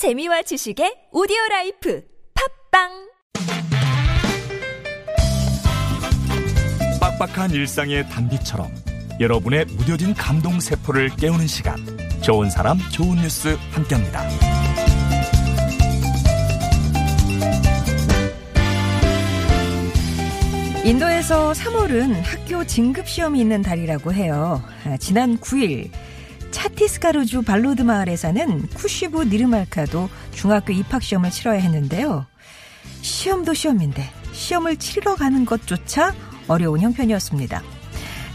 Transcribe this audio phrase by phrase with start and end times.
[0.00, 2.02] 재미와 지식의 오디오 life
[2.72, 2.88] 팟빵
[6.98, 8.72] 빡빡한 일상의 단비처럼
[9.20, 11.76] 여러분의 무뎌진 감동 세포를 깨우는 시간
[12.22, 14.26] 좋은 사람 좋은 뉴스 함께합니다.
[20.82, 24.62] 인도에서 3월은 학교 진급 시험이 있는 달이라고 해요.
[24.86, 25.90] 아, 지난 9일
[26.50, 32.26] 차티스카루주 발로드 마을에 사는 쿠시부 니르말카도 중학교 입학 시험을 치러야 했는데요.
[33.02, 36.14] 시험도 시험인데 시험을 치러 가는 것조차
[36.48, 37.62] 어려운 형편이었습니다.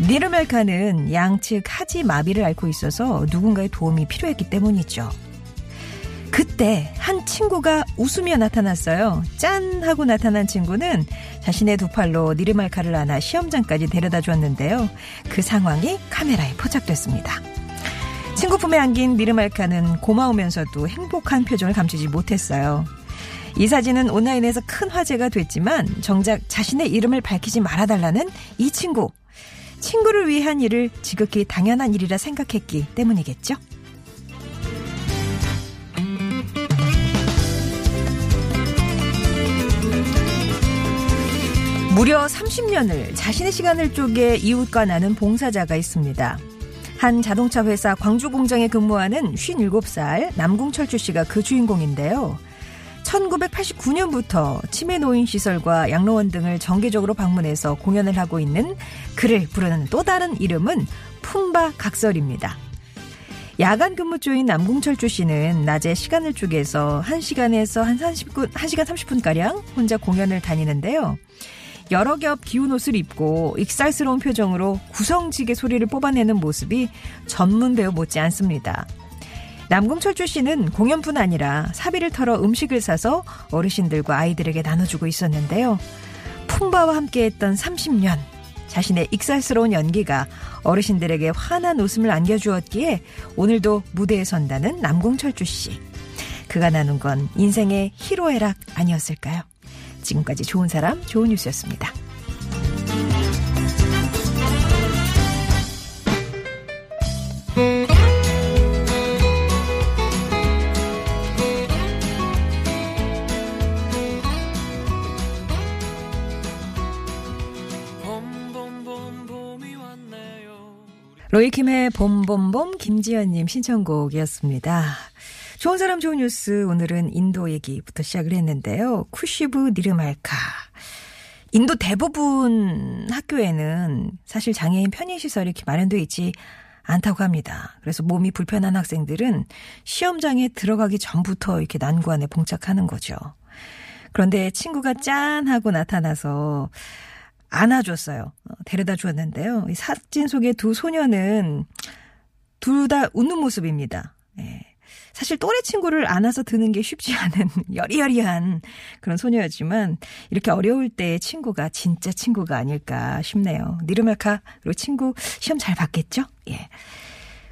[0.01, 5.09] 니르말카는 양측 하지 마비를 앓고 있어서 누군가의 도움이 필요했기 때문이죠.
[6.31, 9.23] 그때 한 친구가 웃으며 나타났어요.
[9.37, 9.83] 짠!
[9.83, 11.05] 하고 나타난 친구는
[11.41, 14.89] 자신의 두 팔로 니르말카를 안아 시험장까지 데려다 줬는데요.
[15.29, 17.41] 그 상황이 카메라에 포착됐습니다.
[18.35, 22.85] 친구 품에 안긴 니르말카는 고마우면서도 행복한 표정을 감추지 못했어요.
[23.57, 29.09] 이 사진은 온라인에서 큰 화제가 됐지만 정작 자신의 이름을 밝히지 말아달라는 이 친구.
[29.79, 33.55] 친구를 위한 일을 지극히 당연한 일이라 생각했기 때문이겠죠?
[41.95, 46.54] 무려 30년을 자신의 시간을 쪼개 이웃과 나눈 봉사자가 있습니다.
[46.97, 52.37] 한 자동차 회사 광주 공장에 근무하는 57살 남궁철주 씨가 그 주인공인데요.
[53.03, 58.75] 1989년부터 치매 노인 시설과 양로원 등을 정기적으로 방문해서 공연을 하고 있는
[59.15, 60.87] 그를 부르는 또 다른 이름은
[61.21, 62.57] 품바 각설입니다.
[63.59, 70.41] 야간 근무 중인 남궁철주 씨는 낮에 시간을 쪼개서 1시간에서 한 30분, 1시간 30분가량 혼자 공연을
[70.41, 71.17] 다니는데요.
[71.91, 76.89] 여러 겹 기운 옷을 입고 익살스러운 표정으로 구성지게 소리를 뽑아내는 모습이
[77.27, 78.87] 전문 배우 못지 않습니다.
[79.69, 85.79] 남궁철주 씨는 공연뿐 아니라 사비를 털어 음식을 사서 어르신들과 아이들에게 나눠주고 있었는데요.
[86.47, 88.17] 품바와 함께했던 30년
[88.67, 90.27] 자신의 익살스러운 연기가
[90.63, 93.01] 어르신들에게 환한 웃음을 안겨주었기에
[93.35, 95.79] 오늘도 무대에 선다는 남궁철주 씨.
[96.47, 99.41] 그가 나눈 건 인생의 희로애락 아니었을까요?
[100.05, 101.91] 지금까지 좋은 사람, 좋은 뉴스였습니다.
[121.31, 124.83] 로이킴의 봄봄봄 김지연님 신청곡이었습니다.
[125.65, 129.05] 좋은 사람 좋은 뉴스 오늘은 인도 얘기부터 시작을 했는데요.
[129.09, 130.37] 쿠시브 니르말카.
[131.53, 136.33] 인도 대부분 학교에는 사실 장애인 편의시설이 이렇게 마련되어 있지
[136.83, 137.79] 않다고 합니다.
[137.81, 139.45] 그래서 몸이 불편한 학생들은
[139.85, 143.15] 시험장에 들어가기 전부터 이렇게 난관에 봉착하는 거죠.
[144.11, 146.69] 그런데 친구가 짠 하고 나타나서
[147.49, 148.21] 안아줬어요.
[148.21, 149.65] 어, 데려다 주었는데요.
[149.67, 151.65] 이 사진 속의 두 소녀는
[152.59, 154.13] 둘 다 웃는 모습입니다.
[154.37, 154.74] 예.
[155.15, 158.59] 사실 또래 친구를 안아서 드는 게 쉽지 않은 여리여리한
[158.99, 159.97] 그런 소녀였지만
[160.29, 163.77] 이렇게 어려울 때 친구가 진짜 친구가 아닐까 싶네요.
[163.85, 166.23] 니르말카 그리고 친구 시험 잘 봤겠죠?
[166.49, 166.67] 예.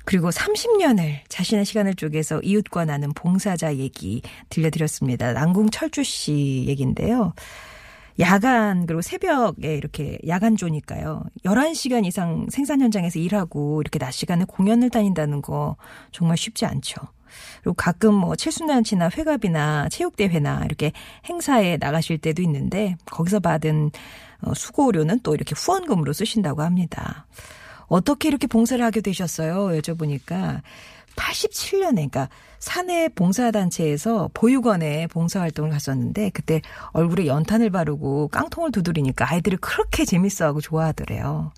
[0.04, 5.32] 그리고 30년을 자신의 시간을 쪼개서 이웃과 나는 봉사자 얘기 들려드렸습니다.
[5.32, 7.34] 남궁 철주 씨 얘기인데요.
[8.20, 11.24] 야간 그리고 새벽에 이렇게 야간조니까요.
[11.46, 15.78] 11시간 이상 생산 현장에서 일하고 이렇게 낮 시간에 공연을 다닌다는 거
[16.12, 16.98] 정말 쉽지 않죠.
[17.62, 20.92] 그리고 가끔 뭐 칠순잔치나 회갑이나 체육대회나 이렇게
[21.26, 23.92] 행사에 나가실 때도 있는데 거기서 받은
[24.42, 27.26] 어, 수고료는 또 이렇게 후원금으로 쓰신다고 합니다.
[27.88, 29.80] 어떻게 이렇게 봉사를 하게 되셨어요?
[29.80, 30.62] 여쭤보니까
[31.16, 32.30] 87년에 그러니까
[32.60, 36.62] 사내 봉사단체에서 보육원에 봉사활동을 갔었는데 그때
[36.92, 41.52] 얼굴에 연탄을 바르고 깡통을 두드리니까 아이들이 그렇게 재밌어하고 좋아하더래요.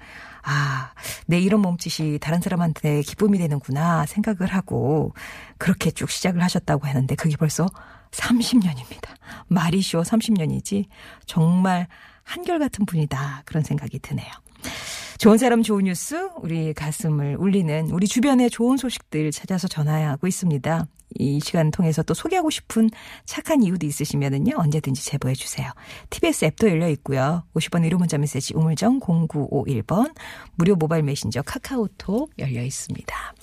[0.46, 0.92] 아,
[1.26, 5.14] 내 이런 몸짓이 다른 사람한테 기쁨이 되는구나 생각을 하고
[5.58, 7.68] 그렇게 쭉 시작을 하셨다고 하는데 그게 벌써
[8.12, 9.10] 30년입니다.
[9.48, 10.86] 말이 쉬워 30년이지
[11.26, 11.88] 정말
[12.24, 14.32] 한결같은 분이다 그런 생각이 드네요.
[15.18, 20.88] 좋은 사람 좋은 뉴스 우리 가슴을 울리는 우리 주변의 좋은 소식들 찾아서 전화하고 있습니다.
[21.18, 22.90] 이 시간 통해서 또 소개하고 싶은
[23.26, 25.72] 착한 이유도 있으시면은요 언제든지 제보해 주세요.
[26.10, 27.44] TBS 앱도 열려 있고요.
[27.54, 30.14] 50번 1호 문자 메시지 우물정 0951번
[30.56, 33.36] 무료 모바일 메신저 카카오톡 열려 있습니다.